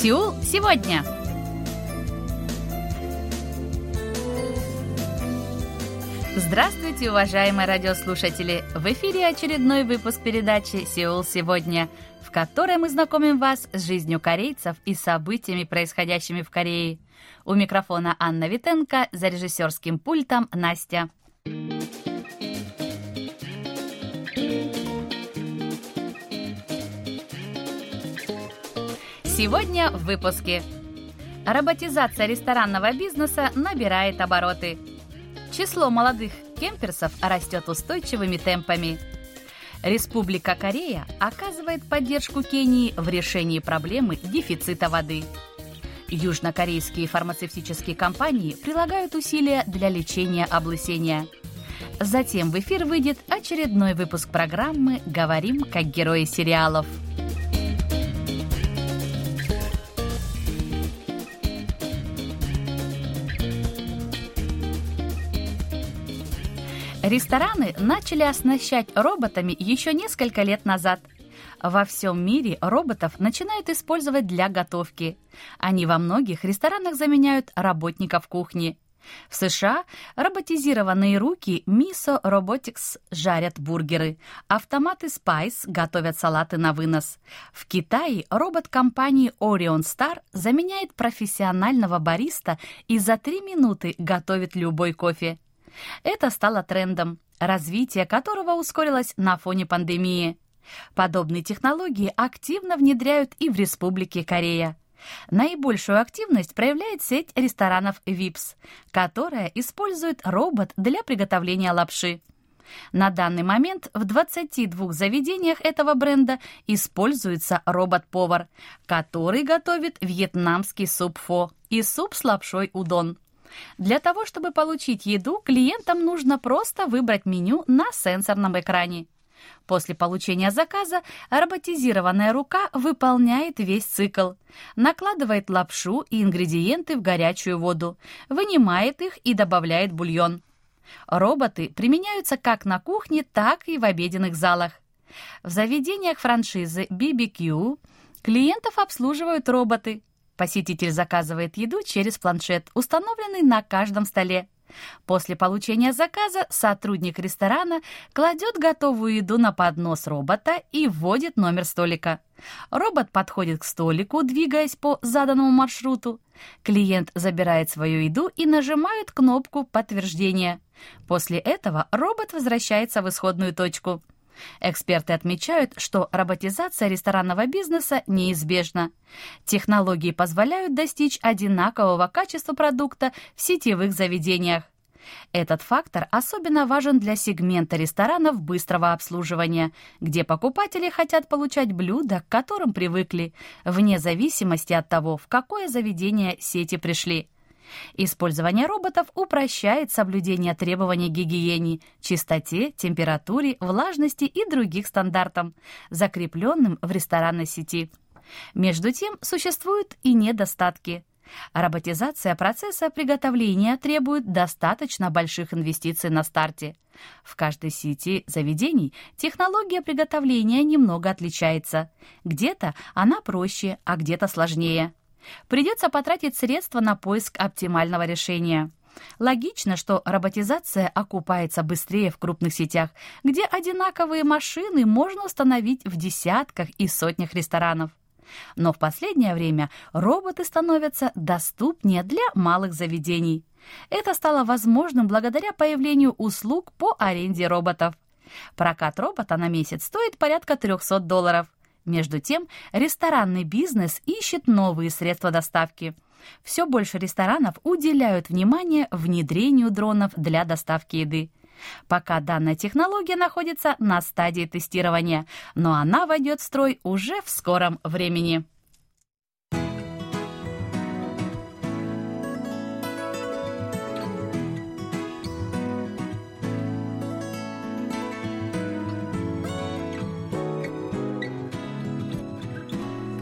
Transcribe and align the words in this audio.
Сеул 0.00 0.32
сегодня. 0.42 1.04
Здравствуйте, 6.34 7.10
уважаемые 7.10 7.66
радиослушатели! 7.66 8.64
В 8.74 8.90
эфире 8.94 9.26
очередной 9.26 9.84
выпуск 9.84 10.22
передачи 10.22 10.86
«Сеул 10.86 11.22
сегодня», 11.22 11.90
в 12.22 12.30
которой 12.30 12.78
мы 12.78 12.88
знакомим 12.88 13.38
вас 13.38 13.68
с 13.74 13.84
жизнью 13.84 14.20
корейцев 14.20 14.78
и 14.86 14.94
событиями, 14.94 15.64
происходящими 15.64 16.40
в 16.40 16.48
Корее. 16.48 16.98
У 17.44 17.52
микрофона 17.52 18.16
Анна 18.18 18.48
Витенко, 18.48 19.08
за 19.12 19.28
режиссерским 19.28 19.98
пультом 19.98 20.48
Настя. 20.54 21.10
Сегодня 29.42 29.90
в 29.90 30.04
выпуске. 30.04 30.62
Роботизация 31.46 32.26
ресторанного 32.26 32.92
бизнеса 32.92 33.48
набирает 33.54 34.20
обороты. 34.20 34.76
Число 35.50 35.88
молодых 35.88 36.30
кемперсов 36.60 37.10
растет 37.22 37.66
устойчивыми 37.66 38.36
темпами. 38.36 38.98
Республика 39.82 40.54
Корея 40.54 41.06
оказывает 41.18 41.82
поддержку 41.82 42.42
Кении 42.42 42.92
в 42.98 43.08
решении 43.08 43.60
проблемы 43.60 44.16
дефицита 44.16 44.90
воды. 44.90 45.24
Южнокорейские 46.08 47.08
фармацевтические 47.08 47.96
компании 47.96 48.54
прилагают 48.54 49.14
усилия 49.14 49.64
для 49.66 49.88
лечения 49.88 50.44
облысения. 50.44 51.26
Затем 51.98 52.50
в 52.50 52.58
эфир 52.58 52.84
выйдет 52.84 53.18
очередной 53.30 53.94
выпуск 53.94 54.28
программы 54.28 55.00
«Говорим 55.06 55.62
как 55.62 55.84
герои 55.84 56.26
сериалов». 56.26 56.84
Рестораны 67.10 67.74
начали 67.76 68.22
оснащать 68.22 68.86
роботами 68.94 69.52
еще 69.58 69.92
несколько 69.92 70.44
лет 70.44 70.64
назад. 70.64 71.00
Во 71.60 71.84
всем 71.84 72.24
мире 72.24 72.56
роботов 72.60 73.18
начинают 73.18 73.68
использовать 73.68 74.28
для 74.28 74.48
готовки. 74.48 75.18
Они 75.58 75.86
во 75.86 75.98
многих 75.98 76.44
ресторанах 76.44 76.94
заменяют 76.94 77.50
работников 77.56 78.28
кухни. 78.28 78.78
В 79.28 79.34
США 79.34 79.82
роботизированные 80.14 81.18
руки 81.18 81.64
Miso 81.66 82.22
Robotics 82.22 83.00
жарят 83.10 83.58
бургеры, 83.58 84.16
автоматы 84.46 85.08
Spice 85.08 85.64
готовят 85.66 86.16
салаты 86.16 86.58
на 86.58 86.72
вынос. 86.72 87.18
В 87.52 87.66
Китае 87.66 88.24
робот 88.30 88.68
компании 88.68 89.32
Orion 89.40 89.80
Star 89.80 90.20
заменяет 90.32 90.94
профессионального 90.94 91.98
бариста 91.98 92.60
и 92.86 93.00
за 93.00 93.18
три 93.18 93.40
минуты 93.40 93.96
готовит 93.98 94.54
любой 94.54 94.92
кофе. 94.92 95.40
Это 96.02 96.30
стало 96.30 96.62
трендом, 96.62 97.18
развитие 97.38 98.06
которого 98.06 98.52
ускорилось 98.52 99.14
на 99.16 99.36
фоне 99.36 99.66
пандемии. 99.66 100.38
Подобные 100.94 101.42
технологии 101.42 102.12
активно 102.16 102.76
внедряют 102.76 103.34
и 103.38 103.48
в 103.48 103.56
Республике 103.56 104.24
Корея. 104.24 104.76
Наибольшую 105.30 106.00
активность 106.00 106.54
проявляет 106.54 107.02
сеть 107.02 107.30
ресторанов 107.34 108.00
Vips, 108.06 108.54
которая 108.90 109.50
использует 109.54 110.20
робот 110.24 110.72
для 110.76 111.02
приготовления 111.02 111.72
лапши. 111.72 112.20
На 112.92 113.10
данный 113.10 113.42
момент 113.42 113.90
в 113.94 114.04
22 114.04 114.92
заведениях 114.92 115.60
этого 115.62 115.94
бренда 115.94 116.38
используется 116.66 117.62
робот-повар, 117.64 118.48
который 118.86 119.42
готовит 119.42 119.96
вьетнамский 120.00 120.86
суп 120.86 121.18
фо 121.18 121.50
и 121.68 121.82
суп 121.82 122.14
с 122.14 122.22
лапшой 122.22 122.70
удон. 122.72 123.18
Для 123.78 123.98
того, 123.98 124.26
чтобы 124.26 124.50
получить 124.52 125.06
еду, 125.06 125.40
клиентам 125.44 126.04
нужно 126.04 126.38
просто 126.38 126.86
выбрать 126.86 127.26
меню 127.26 127.64
на 127.66 127.86
сенсорном 127.92 128.58
экране. 128.58 129.06
После 129.66 129.94
получения 129.94 130.50
заказа 130.50 131.02
роботизированная 131.30 132.32
рука 132.32 132.70
выполняет 132.72 133.58
весь 133.58 133.84
цикл, 133.84 134.32
накладывает 134.76 135.48
лапшу 135.48 136.04
и 136.10 136.22
ингредиенты 136.22 136.96
в 136.96 137.02
горячую 137.02 137.58
воду, 137.58 137.96
вынимает 138.28 139.00
их 139.00 139.16
и 139.18 139.32
добавляет 139.34 139.92
бульон. 139.92 140.42
Роботы 141.06 141.68
применяются 141.68 142.36
как 142.36 142.64
на 142.64 142.80
кухне, 142.80 143.22
так 143.22 143.68
и 143.68 143.78
в 143.78 143.84
обеденных 143.84 144.34
залах. 144.34 144.72
В 145.42 145.50
заведениях 145.50 146.18
франшизы 146.18 146.86
BBQ 146.90 147.78
клиентов 148.22 148.78
обслуживают 148.78 149.48
роботы, 149.48 150.02
Посетитель 150.40 150.90
заказывает 150.90 151.58
еду 151.58 151.82
через 151.84 152.16
планшет, 152.16 152.70
установленный 152.72 153.42
на 153.42 153.60
каждом 153.60 154.06
столе. 154.06 154.48
После 155.04 155.36
получения 155.36 155.92
заказа 155.92 156.46
сотрудник 156.48 157.18
ресторана 157.18 157.82
кладет 158.14 158.56
готовую 158.56 159.16
еду 159.16 159.36
на 159.36 159.52
поднос 159.52 160.06
робота 160.06 160.62
и 160.72 160.88
вводит 160.88 161.36
номер 161.36 161.66
столика. 161.66 162.20
Робот 162.70 163.10
подходит 163.10 163.60
к 163.60 163.64
столику, 163.64 164.22
двигаясь 164.22 164.76
по 164.76 164.98
заданному 165.02 165.50
маршруту. 165.50 166.22
Клиент 166.62 167.10
забирает 167.14 167.68
свою 167.68 168.00
еду 168.00 168.30
и 168.34 168.46
нажимает 168.46 169.12
кнопку 169.12 169.64
подтверждения. 169.64 170.58
После 171.06 171.36
этого 171.36 171.86
робот 171.92 172.32
возвращается 172.32 173.02
в 173.02 173.10
исходную 173.10 173.54
точку. 173.54 174.02
Эксперты 174.60 175.12
отмечают, 175.12 175.74
что 175.76 176.08
роботизация 176.12 176.88
ресторанного 176.88 177.46
бизнеса 177.46 178.02
неизбежна. 178.06 178.90
Технологии 179.44 180.12
позволяют 180.12 180.74
достичь 180.74 181.18
одинакового 181.22 182.06
качества 182.08 182.54
продукта 182.54 183.12
в 183.34 183.42
сетевых 183.42 183.92
заведениях. 183.92 184.64
Этот 185.32 185.62
фактор 185.62 186.08
особенно 186.10 186.66
важен 186.66 186.98
для 186.98 187.16
сегмента 187.16 187.76
ресторанов 187.76 188.40
быстрого 188.40 188.92
обслуживания, 188.92 189.72
где 190.00 190.24
покупатели 190.24 190.90
хотят 190.90 191.28
получать 191.28 191.72
блюда, 191.72 192.20
к 192.20 192.28
которым 192.28 192.72
привыкли, 192.72 193.32
вне 193.64 193.98
зависимости 193.98 194.72
от 194.72 194.88
того, 194.88 195.16
в 195.16 195.26
какое 195.28 195.68
заведение 195.68 196.36
сети 196.40 196.76
пришли. 196.76 197.28
Использование 197.94 198.66
роботов 198.66 199.08
упрощает 199.14 199.90
соблюдение 199.90 200.54
требований 200.54 201.08
гигиене, 201.08 201.80
чистоте, 202.00 202.72
температуре, 202.72 203.56
влажности 203.60 204.24
и 204.24 204.48
других 204.48 204.86
стандартов, 204.86 205.52
закрепленным 205.90 206.78
в 206.82 206.90
ресторанной 206.90 207.46
сети. 207.46 207.90
Между 208.54 208.92
тем, 208.92 209.16
существуют 209.20 209.96
и 210.02 210.14
недостатки. 210.14 211.04
Роботизация 211.52 212.34
процесса 212.34 212.90
приготовления 212.90 213.76
требует 213.76 214.32
достаточно 214.32 215.10
больших 215.10 215.54
инвестиций 215.54 216.10
на 216.10 216.24
старте. 216.24 216.76
В 217.22 217.36
каждой 217.36 217.70
сети 217.70 218.24
заведений 218.26 218.92
технология 219.16 219.80
приготовления 219.80 220.64
немного 220.64 221.10
отличается. 221.10 221.90
Где-то 222.24 222.74
она 222.94 223.20
проще, 223.20 223.78
а 223.84 223.96
где-то 223.96 224.26
сложнее. 224.26 224.92
Придется 225.48 225.88
потратить 225.88 226.36
средства 226.36 226.80
на 226.80 226.96
поиск 226.96 227.36
оптимального 227.38 228.04
решения. 228.06 228.70
Логично, 229.18 229.76
что 229.76 230.02
роботизация 230.04 230.88
окупается 230.88 231.62
быстрее 231.62 232.10
в 232.10 232.18
крупных 232.18 232.52
сетях, 232.52 232.90
где 233.22 233.44
одинаковые 233.44 234.24
машины 234.24 234.84
можно 234.84 235.24
установить 235.24 235.84
в 235.84 235.96
десятках 235.96 236.68
и 236.78 236.88
сотнях 236.88 237.34
ресторанов. 237.34 237.90
Но 238.56 238.72
в 238.72 238.78
последнее 238.78 239.34
время 239.34 239.70
роботы 239.92 240.44
становятся 240.44 241.10
доступнее 241.14 242.02
для 242.02 242.22
малых 242.34 242.72
заведений. 242.72 243.44
Это 243.90 244.14
стало 244.14 244.44
возможным 244.44 245.06
благодаря 245.06 245.52
появлению 245.52 246.12
услуг 246.12 246.72
по 246.72 246.94
аренде 246.98 247.46
роботов. 247.46 247.94
Прокат 248.56 248.98
робота 249.00 249.36
на 249.36 249.48
месяц 249.48 249.84
стоит 249.84 250.16
порядка 250.16 250.56
300 250.56 251.00
долларов– 251.00 251.48
между 251.90 252.20
тем, 252.20 252.48
ресторанный 252.72 253.44
бизнес 253.44 254.00
ищет 254.06 254.46
новые 254.46 254.90
средства 254.90 255.30
доставки. 255.30 255.94
Все 256.42 256.66
больше 256.66 256.98
ресторанов 256.98 257.56
уделяют 257.62 258.28
внимание 258.28 258.88
внедрению 258.90 259.70
дронов 259.70 260.12
для 260.16 260.44
доставки 260.44 260.96
еды. 260.96 261.30
Пока 261.88 262.20
данная 262.20 262.56
технология 262.56 263.16
находится 263.16 263.76
на 263.78 264.00
стадии 264.00 264.46
тестирования, 264.46 265.26
но 265.54 265.74
она 265.74 266.06
войдет 266.06 266.40
в 266.40 266.44
строй 266.44 266.80
уже 266.82 267.20
в 267.22 267.30
скором 267.30 267.78
времени. 267.84 268.44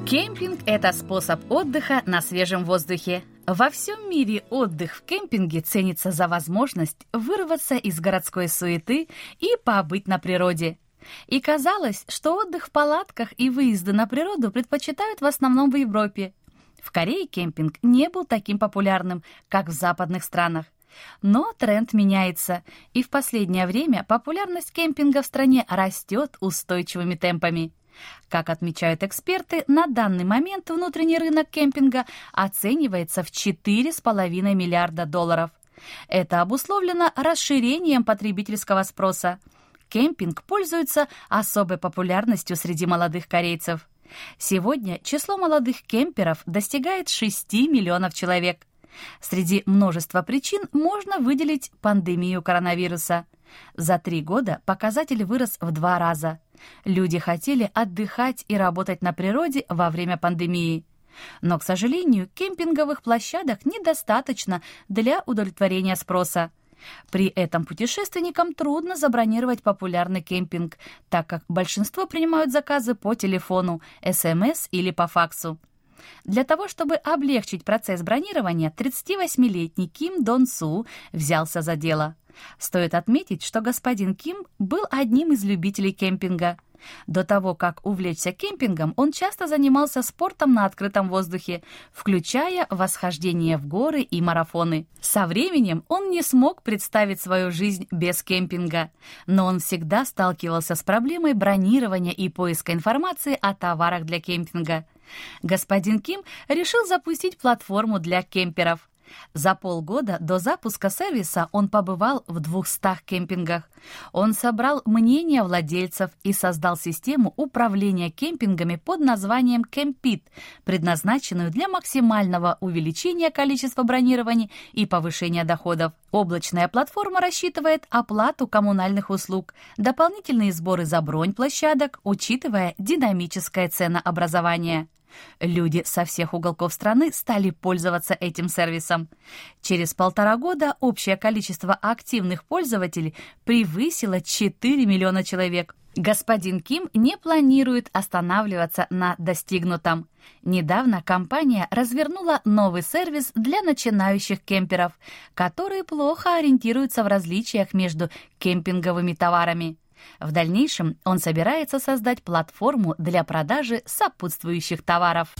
Кемпинг– 0.08 0.60
это 0.66 0.92
способ 0.92 1.52
отдыха 1.52 2.02
на 2.06 2.22
свежем 2.22 2.64
воздухе. 2.64 3.22
Во 3.46 3.68
всем 3.68 4.08
мире 4.08 4.42
отдых 4.48 4.96
в 4.96 5.02
кемпинге 5.02 5.60
ценится 5.60 6.12
за 6.12 6.28
возможность 6.28 7.06
вырваться 7.12 7.74
из 7.74 8.00
городской 8.00 8.48
суеты 8.48 9.08
и 9.38 9.50
побыть 9.62 10.08
на 10.08 10.18
природе. 10.18 10.78
И 11.26 11.42
казалось, 11.42 12.06
что 12.08 12.36
отдых 12.36 12.68
в 12.68 12.70
палатках 12.70 13.34
и 13.36 13.50
выезды 13.50 13.92
на 13.92 14.06
природу 14.06 14.50
предпочитают 14.50 15.20
в 15.20 15.26
основном 15.26 15.70
в 15.70 15.76
Европе. 15.76 16.32
В 16.82 16.90
Корее 16.90 17.26
кемпинг 17.26 17.74
не 17.82 18.08
был 18.08 18.24
таким 18.24 18.58
популярным, 18.58 19.22
как 19.50 19.68
в 19.68 19.72
западных 19.72 20.24
странах. 20.24 20.64
Но 21.20 21.52
тренд 21.58 21.92
меняется, 21.92 22.64
и 22.94 23.02
в 23.02 23.10
последнее 23.10 23.66
время 23.66 24.06
популярность 24.08 24.72
кемпинга 24.72 25.20
в 25.20 25.26
стране 25.26 25.66
растет 25.68 26.38
устойчивыми 26.40 27.14
темпами. 27.14 27.74
Как 28.28 28.50
отмечают 28.50 29.02
эксперты, 29.02 29.64
на 29.66 29.86
данный 29.86 30.24
момент 30.24 30.70
внутренний 30.70 31.18
рынок 31.18 31.48
кемпинга 31.50 32.04
оценивается 32.32 33.22
в 33.22 33.30
4,5 33.30 34.54
миллиарда 34.54 35.06
долларов. 35.06 35.50
Это 36.08 36.40
обусловлено 36.40 37.12
расширением 37.16 38.04
потребительского 38.04 38.82
спроса. 38.82 39.38
Кемпинг 39.88 40.42
пользуется 40.42 41.08
особой 41.28 41.78
популярностью 41.78 42.56
среди 42.56 42.84
молодых 42.86 43.26
корейцев. 43.26 43.88
Сегодня 44.38 44.98
число 45.02 45.36
молодых 45.36 45.82
кемперов 45.82 46.38
достигает 46.46 47.08
6 47.08 47.52
миллионов 47.68 48.14
человек. 48.14 48.67
Среди 49.20 49.62
множества 49.66 50.22
причин 50.22 50.62
можно 50.72 51.18
выделить 51.18 51.70
пандемию 51.80 52.42
коронавируса. 52.42 53.26
За 53.76 53.98
три 53.98 54.22
года 54.22 54.60
показатель 54.66 55.24
вырос 55.24 55.56
в 55.60 55.70
два 55.72 55.98
раза. 55.98 56.40
Люди 56.84 57.18
хотели 57.18 57.70
отдыхать 57.74 58.44
и 58.48 58.56
работать 58.56 59.02
на 59.02 59.12
природе 59.12 59.64
во 59.68 59.90
время 59.90 60.16
пандемии. 60.16 60.84
Но, 61.40 61.58
к 61.58 61.64
сожалению, 61.64 62.28
кемпинговых 62.34 63.02
площадок 63.02 63.64
недостаточно 63.64 64.62
для 64.88 65.22
удовлетворения 65.26 65.96
спроса. 65.96 66.50
При 67.10 67.26
этом 67.26 67.64
путешественникам 67.64 68.54
трудно 68.54 68.96
забронировать 68.96 69.62
популярный 69.62 70.22
кемпинг, 70.22 70.78
так 71.08 71.26
как 71.26 71.42
большинство 71.48 72.06
принимают 72.06 72.52
заказы 72.52 72.94
по 72.94 73.14
телефону, 73.14 73.80
СМС 74.08 74.68
или 74.70 74.92
по 74.92 75.08
факсу. 75.08 75.58
Для 76.24 76.44
того, 76.44 76.68
чтобы 76.68 76.96
облегчить 76.96 77.64
процесс 77.64 78.02
бронирования, 78.02 78.72
38-летний 78.76 79.88
Ким 79.88 80.24
Дон 80.24 80.46
Су 80.46 80.86
взялся 81.12 81.62
за 81.62 81.76
дело. 81.76 82.16
Стоит 82.58 82.94
отметить, 82.94 83.42
что 83.42 83.60
господин 83.60 84.14
Ким 84.14 84.46
был 84.58 84.84
одним 84.90 85.32
из 85.32 85.44
любителей 85.44 85.92
кемпинга– 85.92 86.56
до 87.06 87.24
того, 87.24 87.54
как 87.54 87.84
увлечься 87.84 88.32
кемпингом, 88.32 88.94
он 88.96 89.12
часто 89.12 89.46
занимался 89.46 90.02
спортом 90.02 90.54
на 90.54 90.64
открытом 90.64 91.08
воздухе, 91.08 91.62
включая 91.92 92.66
восхождение 92.70 93.56
в 93.56 93.66
горы 93.66 94.02
и 94.02 94.20
марафоны. 94.20 94.86
Со 95.00 95.26
временем 95.26 95.84
он 95.88 96.10
не 96.10 96.22
смог 96.22 96.62
представить 96.62 97.20
свою 97.20 97.50
жизнь 97.50 97.86
без 97.90 98.22
кемпинга, 98.22 98.90
но 99.26 99.46
он 99.46 99.60
всегда 99.60 100.04
сталкивался 100.04 100.74
с 100.74 100.82
проблемой 100.82 101.34
бронирования 101.34 102.12
и 102.12 102.28
поиска 102.28 102.72
информации 102.72 103.38
о 103.40 103.54
товарах 103.54 104.04
для 104.04 104.20
кемпинга. 104.20 104.86
Господин 105.42 106.00
Ким 106.00 106.22
решил 106.48 106.86
запустить 106.86 107.38
платформу 107.38 107.98
для 107.98 108.22
кемперов. 108.22 108.88
За 109.34 109.54
полгода 109.54 110.18
до 110.20 110.38
запуска 110.38 110.90
сервиса 110.90 111.48
он 111.52 111.68
побывал 111.68 112.24
в 112.26 112.40
200 112.40 113.04
кемпингах. 113.04 113.64
Он 114.12 114.34
собрал 114.34 114.82
мнения 114.84 115.42
владельцев 115.42 116.10
и 116.22 116.32
создал 116.32 116.76
систему 116.76 117.32
управления 117.36 118.10
кемпингами 118.10 118.76
под 118.76 119.00
названием 119.00 119.64
Кемпит, 119.64 120.24
предназначенную 120.64 121.50
для 121.50 121.68
максимального 121.68 122.58
увеличения 122.60 123.30
количества 123.30 123.82
бронирований 123.82 124.50
и 124.72 124.86
повышения 124.86 125.44
доходов. 125.44 125.92
Облачная 126.10 126.68
платформа 126.68 127.20
рассчитывает 127.20 127.86
оплату 127.90 128.46
коммунальных 128.46 129.10
услуг, 129.10 129.54
дополнительные 129.76 130.52
сборы 130.52 130.84
за 130.84 131.00
бронь 131.00 131.34
площадок, 131.34 132.00
учитывая 132.02 132.74
динамическое 132.78 133.68
ценообразование. 133.68 134.88
Люди 135.40 135.82
со 135.84 136.04
всех 136.04 136.34
уголков 136.34 136.72
страны 136.72 137.12
стали 137.12 137.50
пользоваться 137.50 138.14
этим 138.18 138.48
сервисом. 138.48 139.08
Через 139.62 139.94
полтора 139.94 140.36
года 140.36 140.76
общее 140.80 141.16
количество 141.16 141.74
активных 141.74 142.44
пользователей 142.44 143.14
превысило 143.44 144.20
4 144.20 144.86
миллиона 144.86 145.24
человек. 145.24 145.74
Господин 145.96 146.60
Ким 146.60 146.88
не 146.94 147.16
планирует 147.16 147.90
останавливаться 147.92 148.86
на 148.88 149.16
достигнутом. 149.18 150.08
Недавно 150.44 151.02
компания 151.02 151.66
развернула 151.72 152.40
новый 152.44 152.82
сервис 152.82 153.32
для 153.34 153.62
начинающих 153.62 154.40
кемперов, 154.40 154.92
которые 155.34 155.82
плохо 155.82 156.36
ориентируются 156.36 157.02
в 157.02 157.08
различиях 157.08 157.74
между 157.74 158.10
кемпинговыми 158.38 159.14
товарами. 159.14 159.76
В 160.20 160.32
дальнейшем 160.32 160.96
он 161.04 161.18
собирается 161.18 161.78
создать 161.78 162.22
платформу 162.22 162.94
для 162.98 163.24
продажи 163.24 163.82
сопутствующих 163.86 164.82
товаров. 164.82 165.34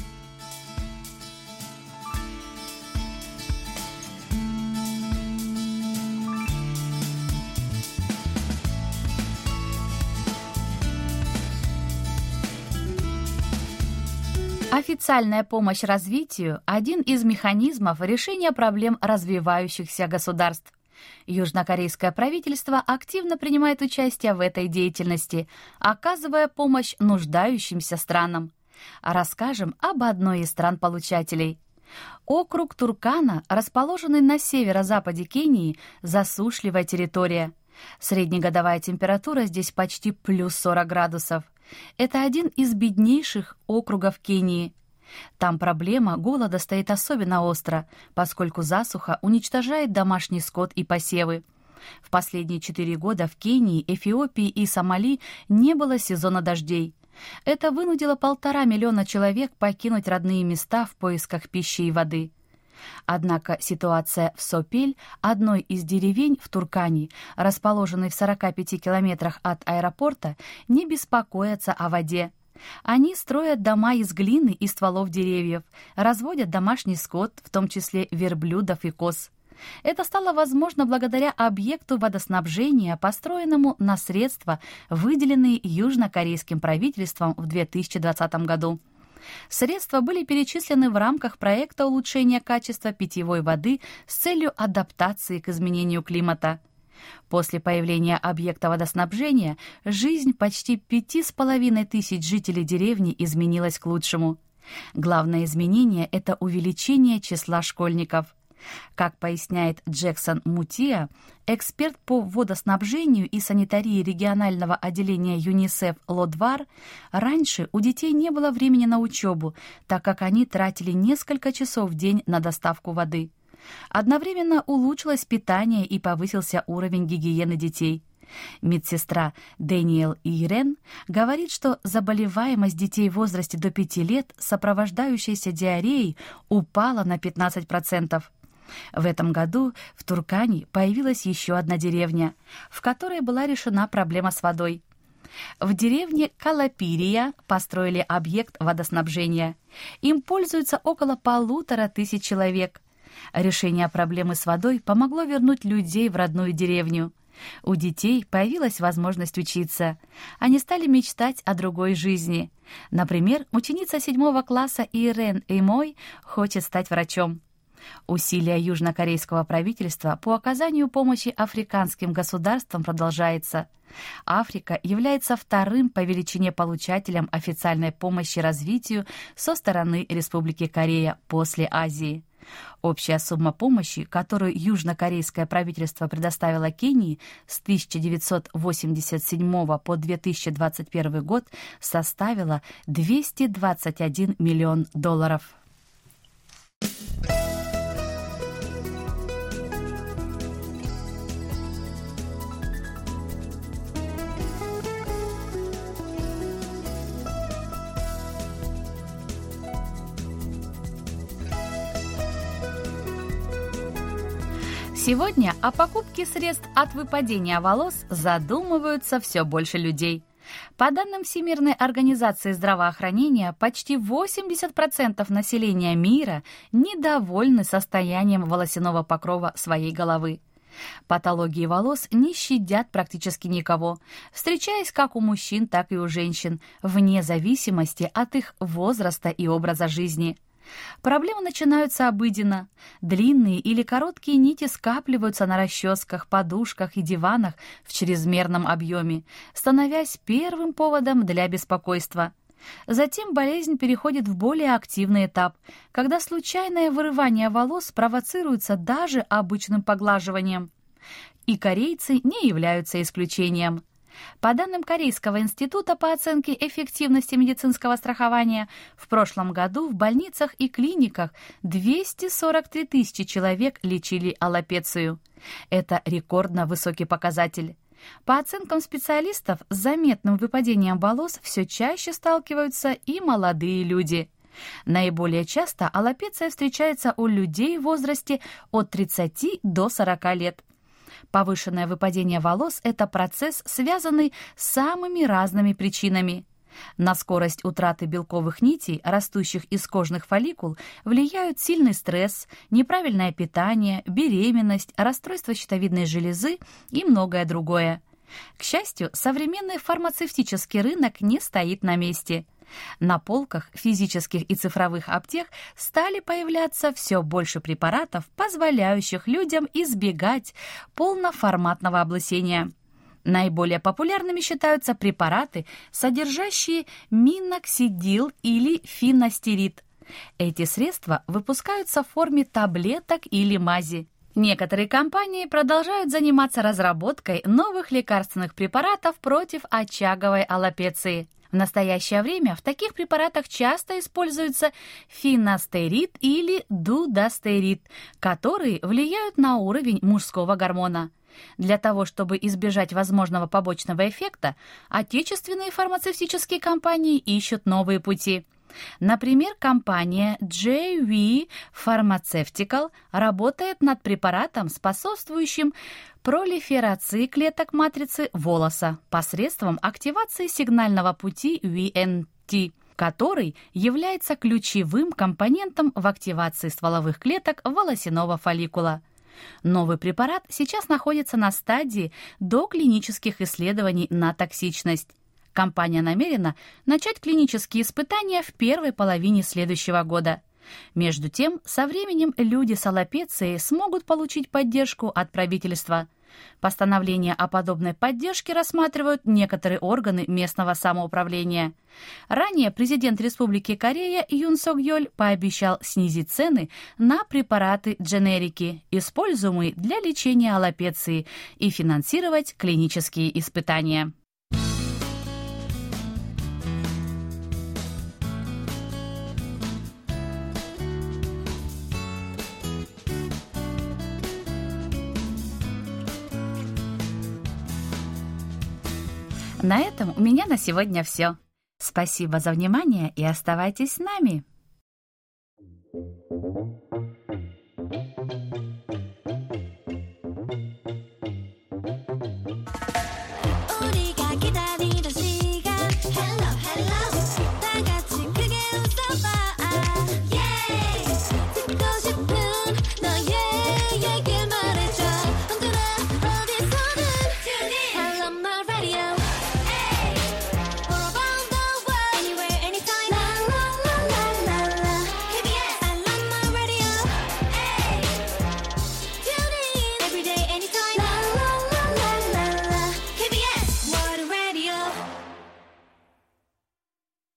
Официальная 14.71 15.45
помощь 15.45 15.83
развитию– 15.83 16.63
один 16.67 17.01
из 17.01 17.25
механизмов 17.25 18.01
решения 18.01 18.53
проблем 18.53 18.97
развивающихся 19.01 20.07
государств. 20.07 20.73
Южнокорейское 21.27 22.13
правительство 22.13 22.79
активно 22.79 23.37
принимает 23.37 23.83
участие 23.83 24.35
в 24.35 24.41
этой 24.41 24.69
деятельности, 24.69 25.49
оказывая 25.79 26.49
помощь 26.49 26.95
нуждающимся 26.99 27.97
странам. 27.97 28.53
Расскажем 29.03 29.75
об 29.81 30.03
одной 30.03 30.41
из 30.41 30.51
стран-получателей. 30.51 31.59
Округ 32.27 32.75
Туркана, 32.75 33.43
расположенный 33.49 34.21
на 34.21 34.39
северо-западе 34.39 35.25
Кении, 35.25 35.79
засушливая 36.03 36.85
территория. 36.85 37.53
Среднегодовая 37.99 38.81
температура 38.81 39.45
здесь 39.45 39.71
почти 39.71 40.13
плюс 40.13 40.55
40 40.57 40.87
градусов. 40.87 41.45
Это 41.97 42.23
один 42.23 42.49
из 42.49 42.75
беднейших 42.75 43.57
округов 43.67 44.19
Кении– 44.19 44.75
там 45.39 45.59
проблема 45.59 46.17
голода 46.17 46.59
стоит 46.59 46.91
особенно 46.91 47.43
остро, 47.43 47.87
поскольку 48.15 48.63
засуха 48.63 49.19
уничтожает 49.23 49.93
домашний 49.93 50.41
скот 50.41 50.73
и 50.75 50.85
посевы. 50.85 51.43
В 52.03 52.11
последние 52.11 52.61
четыре 52.61 52.97
года 52.97 53.27
в 53.27 53.37
Кении, 53.37 53.85
Эфиопии 53.87 54.49
и 54.49 54.67
Сомали 54.67 55.21
не 55.49 55.75
было 55.75 55.99
сезона 55.99 56.43
дождей. 56.43 56.95
Это 57.45 57.71
вынудило 57.71 58.15
полтора 58.15 58.65
миллиона 58.65 59.05
человек 59.05 59.53
покинуть 59.57 60.09
родные 60.09 60.45
места 60.45 60.85
в 60.85 60.95
поисках 60.97 61.49
пищи 61.49 61.83
и 61.83 61.93
воды. 61.93 62.31
Однако 63.07 63.59
ситуация 63.61 64.33
в 64.37 64.43
Сопель, 64.43 64.97
одной 65.21 65.61
из 65.61 65.83
деревень 65.83 66.39
в 66.41 66.49
Туркане, 66.49 67.09
расположенной 67.37 68.09
в 68.09 68.15
45 68.15 68.81
километрах 68.81 69.41
от 69.43 69.63
аэропорта, 69.67 70.37
не 70.69 70.87
беспокоится 70.87 71.73
о 71.73 71.89
воде. 71.89 72.33
Они 72.83 73.15
строят 73.15 73.63
дома 73.63 73.95
из 73.95 74.13
глины 74.13 74.51
и 74.51 74.67
стволов 74.67 75.11
деревьев, 75.11 75.63
разводят 75.97 76.51
домашний 76.51 76.97
скот, 76.97 77.33
в 77.43 77.51
том 77.51 77.69
числе 77.69 78.09
верблюдов 78.11 78.85
и 78.85 78.91
коз. 78.91 79.31
Это 79.83 80.05
стало 80.05 80.33
возможно 80.33 80.87
благодаря 80.87 81.33
объекту 81.37 81.99
водоснабжения, 81.99 82.97
построенному 82.97 83.75
на 83.79 83.97
средства, 83.97 84.61
выделенные 84.89 85.61
южнокорейским 85.63 86.61
правительством 86.61 87.35
в 87.37 87.47
2020 87.47 88.35
году. 88.47 88.79
Средства 89.49 90.01
были 90.01 90.25
перечислены 90.25 90.91
в 90.91 90.97
рамках 90.97 91.39
проекта 91.39 91.87
улучшения 91.87 92.41
качества 92.41 92.93
питьевой 92.93 93.43
воды 93.43 93.81
с 94.07 94.15
целью 94.15 94.53
адаптации 94.57 95.41
к 95.41 95.49
изменению 95.49 96.03
климата. 96.03 96.61
После 97.29 97.61
появления 97.61 98.17
объекта 98.17 98.69
водоснабжения 98.69 99.57
жизнь 99.85 100.33
почти 100.33 100.77
пяти 100.77 101.23
с 101.23 101.33
половиной 101.33 101.85
тысяч 101.85 102.27
жителей 102.27 102.65
деревни 102.65 103.15
изменилась 103.19 103.79
к 103.79 103.87
лучшему. 103.87 104.39
Главное 104.95 105.45
изменение– 105.45 106.09
это 106.13 106.37
увеличение 106.41 107.21
числа 107.21 107.63
школьников. 107.63 108.35
Как 108.95 109.17
поясняет 109.19 109.83
Джексон 109.89 110.43
Мутия, 110.45 111.09
эксперт 111.47 111.97
по 112.05 112.21
водоснабжению 112.21 113.29
и 113.29 113.41
санитарии 113.41 114.03
регионального 114.03 114.75
отделения 114.75 115.39
ЮНИСЕФ 115.39 115.97
Лодвар, 116.09 116.67
раньше 117.13 117.69
у 117.73 117.81
детей 117.81 118.13
не 118.13 118.31
было 118.31 118.51
времени 118.51 118.87
на 118.87 118.99
учебу, 118.99 119.55
так 119.87 120.05
как 120.05 120.23
они 120.23 120.45
тратили 120.45 120.93
несколько 120.93 121.53
часов 121.53 121.91
в 121.91 121.95
день 121.95 122.23
на 122.27 122.41
доставку 122.41 122.93
воды. 122.93 123.31
Одновременно 123.89 124.63
улучшилось 124.67 125.25
питание 125.25 125.85
и 125.85 125.99
повысился 125.99 126.65
уровень 126.67 127.07
гигиены 127.07 127.57
детей. 127.57 128.03
Медсестра 128.61 129.33
Дэниел 129.59 130.17
Ирен 130.25 130.77
говорит, 131.07 131.51
что 131.51 131.79
заболеваемость 131.83 132.77
детей 132.77 133.09
в 133.09 133.15
возрасте 133.15 133.59
до 133.59 133.71
5 133.71 133.97
лет, 133.99 134.35
сопровождающаяся 134.39 135.53
диареей, 135.53 136.17
упала 136.49 137.05
на 137.05 137.17
15%. 137.17 138.23
В 138.93 139.07
этом 139.07 139.33
году 139.33 139.73
в 139.95 140.05
Туркане 140.05 140.67
появилась 140.73 141.25
еще 141.25 141.57
одна 141.57 141.79
деревня, 141.79 142.35
в 142.71 142.83
которой 142.83 143.21
была 143.21 143.47
решена 143.47 143.89
проблема 143.89 144.31
с 144.31 144.43
водой. 144.43 144.83
В 145.61 145.75
деревне 145.75 146.31
Калапирия 146.39 147.33
построили 147.47 148.05
объект 148.07 148.57
водоснабжения. 148.61 149.57
Им 150.01 150.23
пользуются 150.23 150.81
около 150.83 151.17
полутора 151.17 151.89
тысяч 151.89 152.23
человек. 152.23 152.81
Решение 153.33 153.89
проблемы 153.89 154.35
с 154.35 154.47
водой 154.47 154.81
помогло 154.81 155.23
вернуть 155.23 155.65
людей 155.65 156.09
в 156.09 156.17
родную 156.17 156.53
деревню. 156.53 157.13
У 157.63 157.75
детей 157.77 158.25
появилась 158.25 158.81
возможность 158.81 159.39
учиться. 159.39 159.99
Они 160.39 160.59
стали 160.59 160.87
мечтать 160.87 161.41
о 161.45 161.55
другой 161.55 161.95
жизни. 161.95 162.51
Например, 162.91 163.47
ученица 163.53 164.01
седьмого 164.01 164.43
класса 164.43 164.83
Ирен 164.93 165.45
Эймой 165.49 165.97
хочет 166.23 166.65
стать 166.65 166.91
врачом. 166.91 167.41
Усилия 168.07 168.59
южнокорейского 168.59 169.45
правительства 169.45 170.19
по 170.21 170.35
оказанию 170.35 170.89
помощи 170.89 171.33
африканским 171.37 172.13
государствам 172.13 172.83
продолжается. 172.83 173.69
Африка 174.27 174.79
является 174.83 175.37
вторым 175.37 175.89
по 175.89 176.01
величине 176.01 176.53
получателем 176.53 177.29
официальной 177.33 177.93
помощи 177.93 178.39
развитию 178.39 179.07
со 179.35 179.55
стороны 179.55 180.05
Республики 180.09 180.67
Корея 180.67 181.19
после 181.27 181.69
Азии. 181.71 182.25
Общая 182.83 183.19
сумма 183.19 183.53
помощи, 183.53 184.05
которую 184.05 184.53
южнокорейское 184.55 185.47
правительство 185.47 186.09
предоставило 186.09 186.71
Кении 186.71 187.19
с 187.47 187.61
1987 187.61 189.79
по 189.79 189.97
2021 189.97 191.25
год, 191.25 191.45
составила 191.81 192.61
221 192.87 194.37
миллион 194.39 194.87
долларов. 194.95 195.58
Сегодня 215.09 215.55
о 215.63 215.73
покупке 215.73 216.27
средств 216.27 216.69
от 216.75 216.93
выпадения 216.93 217.63
волос 217.63 218.05
задумываются 218.11 219.21
все 219.21 219.45
больше 219.45 219.79
людей. 219.79 220.23
По 220.77 220.91
данным 220.91 221.25
Всемирной 221.25 221.73
организации 221.73 222.53
здравоохранения, 222.53 223.57
почти 223.59 223.97
80% 223.97 225.25
населения 225.33 225.95
мира 225.95 226.43
недовольны 226.73 227.65
состоянием 227.65 228.45
волосяного 228.45 229.03
покрова 229.03 229.55
своей 229.57 229.93
головы. 229.93 230.41
Патологии 231.07 231.65
волос 231.65 232.07
не 232.11 232.35
щадят 232.35 232.91
практически 232.91 233.47
никого, 233.47 234.01
встречаясь 234.31 234.93
как 234.93 235.17
у 235.17 235.23
мужчин, 235.23 235.69
так 235.69 235.91
и 235.91 235.97
у 235.97 236.07
женщин, 236.07 236.61
вне 236.83 237.23
зависимости 237.23 238.11
от 238.13 238.35
их 238.35 238.55
возраста 238.61 239.31
и 239.31 239.47
образа 239.47 239.89
жизни– 239.89 240.37
Проблемы 241.03 241.43
начинаются 241.43 242.09
обыденно. 242.09 242.69
Длинные 243.01 243.59
или 243.59 243.83
короткие 243.83 244.37
нити 244.39 244.67
скапливаются 244.67 245.47
на 245.47 245.57
расческах, 245.57 246.27
подушках 246.29 246.97
и 246.97 247.03
диванах 247.03 247.55
в 247.85 247.93
чрезмерном 247.93 248.67
объеме, 248.67 249.25
становясь 249.55 250.19
первым 250.25 250.73
поводом 250.73 251.25
для 251.27 251.49
беспокойства. 251.49 252.33
Затем 252.87 253.35
болезнь 253.35 253.79
переходит 253.79 254.27
в 254.27 254.37
более 254.37 254.75
активный 254.75 255.27
этап, 255.27 255.57
когда 255.93 256.21
случайное 256.21 256.91
вырывание 256.91 257.51
волос 257.51 257.93
провоцируется 257.93 258.77
даже 258.77 259.21
обычным 259.21 259.83
поглаживанием. 259.83 260.71
И 261.47 261.57
корейцы 261.57 262.21
не 262.25 262.49
являются 262.49 263.01
исключением. 263.01 263.85
По 264.41 264.55
данным 264.55 264.83
Корейского 264.83 265.41
института 265.41 265.97
по 265.97 266.13
оценке 266.13 266.57
эффективности 266.59 267.35
медицинского 267.35 267.97
страхования, 267.97 268.69
в 268.97 269.09
прошлом 269.09 269.53
году 269.53 269.89
в 269.89 269.95
больницах 269.95 270.55
и 270.59 270.69
клиниках 270.69 271.33
243 271.63 272.85
тысячи 272.87 273.25
человек 273.25 273.79
лечили 273.83 274.37
аллопецию. 274.41 275.19
Это 275.71 276.03
рекордно 276.05 276.67
высокий 276.67 277.05
показатель. 277.05 277.77
По 278.25 278.39
оценкам 278.39 278.81
специалистов, 278.81 279.59
с 279.71 279.77
заметным 279.77 280.37
выпадением 280.37 280.99
волос 280.99 281.41
все 281.43 281.67
чаще 281.67 282.13
сталкиваются 282.13 282.93
и 283.07 283.21
молодые 283.21 283.83
люди. 283.85 284.31
Наиболее 284.87 285.45
часто 285.45 285.89
аллопеция 285.89 286.51
встречается 286.51 287.15
у 287.17 287.27
людей 287.27 287.79
в 287.79 287.83
возрасте 287.83 288.41
от 288.71 288.91
30 288.91 289.61
до 289.63 289.89
40 289.89 290.35
лет. 290.37 290.65
Повышенное 291.31 291.87
выпадение 291.87 292.41
волос– 292.41 292.81
это 292.83 293.07
процесс, 293.07 293.63
связанный 293.67 294.33
с 294.57 294.71
самыми 294.71 295.25
разными 295.25 295.73
причинами. 295.73 296.45
На 296.97 297.15
скорость 297.15 297.65
утраты 297.65 298.07
белковых 298.07 298.63
нитей, 298.63 299.01
растущих 299.03 299.65
из 299.65 299.87
кожных 299.87 300.27
фолликул, 300.27 300.77
влияют 301.05 301.59
сильный 301.59 301.95
стресс, 301.95 302.47
неправильное 302.71 303.33
питание, 303.33 304.03
беременность, 304.07 304.93
расстройство 304.97 305.55
щитовидной 305.55 306.07
железы 306.07 306.59
и 306.91 307.05
многое 307.05 307.45
другое. 307.45 308.03
К 308.59 308.63
счастью, 308.63 309.11
современный 309.15 309.79
фармацевтический 309.79 310.83
рынок 310.83 311.21
не 311.21 311.41
стоит 311.41 311.83
на 311.83 311.97
месте– 311.97 312.47
на 313.01 313.19
полках 313.19 313.71
физических 313.75 314.43
и 314.43 314.55
цифровых 314.55 315.09
аптек 315.09 315.49
стали 315.77 316.21
появляться 316.21 316.93
все 316.93 317.23
больше 317.23 317.61
препаратов, 317.61 318.27
позволяющих 318.37 319.27
людям 319.27 319.69
избегать 319.75 320.55
полноформатного 320.95 322.01
облысения. 322.01 322.71
Наиболее 323.25 323.79
популярными 323.79 324.41
считаются 324.41 324.95
препараты, 324.95 325.67
содержащие 325.91 326.87
миноксидил 327.11 328.33
или 328.43 328.81
финостерид. 328.85 329.85
Эти 330.39 330.65
средства 330.65 331.25
выпускаются 331.27 332.03
в 332.03 332.09
форме 332.09 332.45
таблеток 332.45 333.23
или 333.31 333.57
мази. 333.57 334.09
Некоторые 334.35 334.89
компании 334.89 335.47
продолжают 335.47 336.11
заниматься 336.11 336.63
разработкой 336.63 337.43
новых 337.45 337.91
лекарственных 337.91 338.55
препаратов 338.55 339.17
против 339.17 339.63
очаговой 339.69 340.43
аллопеции. 340.45 341.29
В 341.51 341.57
настоящее 341.57 342.23
время 342.23 342.55
в 342.55 342.63
таких 342.63 342.95
препаратах 342.95 343.49
часто 343.49 343.99
используется 343.99 344.73
финостерид 345.09 346.17
или 346.21 346.65
дудастерид, 346.69 347.83
которые 348.21 348.81
влияют 348.83 349.39
на 349.39 349.57
уровень 349.57 349.99
мужского 350.03 350.57
гормона. 350.57 351.11
Для 351.57 351.79
того, 351.79 352.05
чтобы 352.05 352.39
избежать 352.41 352.93
возможного 352.93 353.47
побочного 353.47 354.09
эффекта, 354.09 354.57
отечественные 354.89 355.71
фармацевтические 355.71 356.61
компании 356.61 357.19
ищут 357.19 357.65
новые 357.65 358.01
пути– 358.01 358.45
Например, 359.01 359.55
компания 359.59 360.39
JV 360.41 361.49
Pharmaceutical 361.73 362.91
работает 363.13 363.83
над 363.83 364.03
препаратом, 364.03 364.69
способствующим 364.69 365.75
пролиферации 366.23 367.27
клеток 367.27 367.73
матрицы 367.73 368.31
волоса 368.33 368.99
посредством 369.11 369.79
активации 369.83 370.47
сигнального 370.47 371.13
пути 371.13 371.59
VNT 371.63 372.73
который 372.97 373.55
является 373.75 374.35
ключевым 374.35 375.13
компонентом 375.13 375.93
в 375.95 376.05
активации 376.09 376.69
стволовых 376.69 377.21
клеток 377.21 377.61
волосяного 377.63 378.39
фолликула. 378.39 379.03
Новый 379.63 379.99
препарат 379.99 380.43
сейчас 380.49 380.89
находится 380.89 381.37
на 381.37 381.53
стадии 381.53 382.13
доклинических 382.41 383.41
исследований 383.41 384.09
на 384.11 384.35
токсичность. 384.35 385.11
Компания 385.59 386.03
намерена 386.03 386.55
начать 386.87 387.19
клинические 387.19 387.83
испытания 387.83 388.43
в 388.43 388.55
первой 388.55 388.93
половине 388.93 389.43
следующего 389.43 390.05
года. 390.05 390.41
Между 390.95 391.29
тем, 391.29 391.61
со 391.65 391.89
временем 391.89 392.33
люди 392.37 392.75
с 392.75 392.87
аллопецией 392.87 393.59
смогут 393.59 394.05
получить 394.05 394.51
поддержку 394.51 395.09
от 395.09 395.33
правительства. 395.33 396.07
Постановление 396.61 397.35
о 397.35 397.49
подобной 397.49 397.93
поддержке 397.93 398.53
рассматривают 398.53 399.23
некоторые 399.25 399.81
органы 399.81 400.27
местного 400.29 400.75
самоуправления. 400.75 401.73
Ранее 402.29 402.71
президент 402.71 403.21
Республики 403.21 403.75
Корея 403.75 404.25
Юн 404.29 404.57
Сок 404.57 404.79
Йоль 404.79 405.09
пообещал 405.17 405.79
снизить 405.83 406.31
цены 406.31 406.71
на 406.99 407.25
препараты-дженерики, 407.25 408.85
используемые 408.93 409.73
для 409.73 409.99
лечения 409.99 410.55
аллопеции, 410.55 411.27
и 411.57 411.71
финансировать 411.71 412.55
клинические 412.57 413.37
испытания. 413.37 414.13
На 429.63 429.81
этом 429.81 430.15
у 430.17 430.21
меня 430.21 430.47
на 430.47 430.57
сегодня 430.57 431.03
все. 431.03 431.37
Спасибо 431.79 432.39
за 432.39 432.53
внимание 432.53 433.13
и 433.17 433.25
оставайтесь 433.25 433.95
с 433.95 433.99
нами. 433.99 434.45
Thank 435.91 436.57
you. 436.57 436.88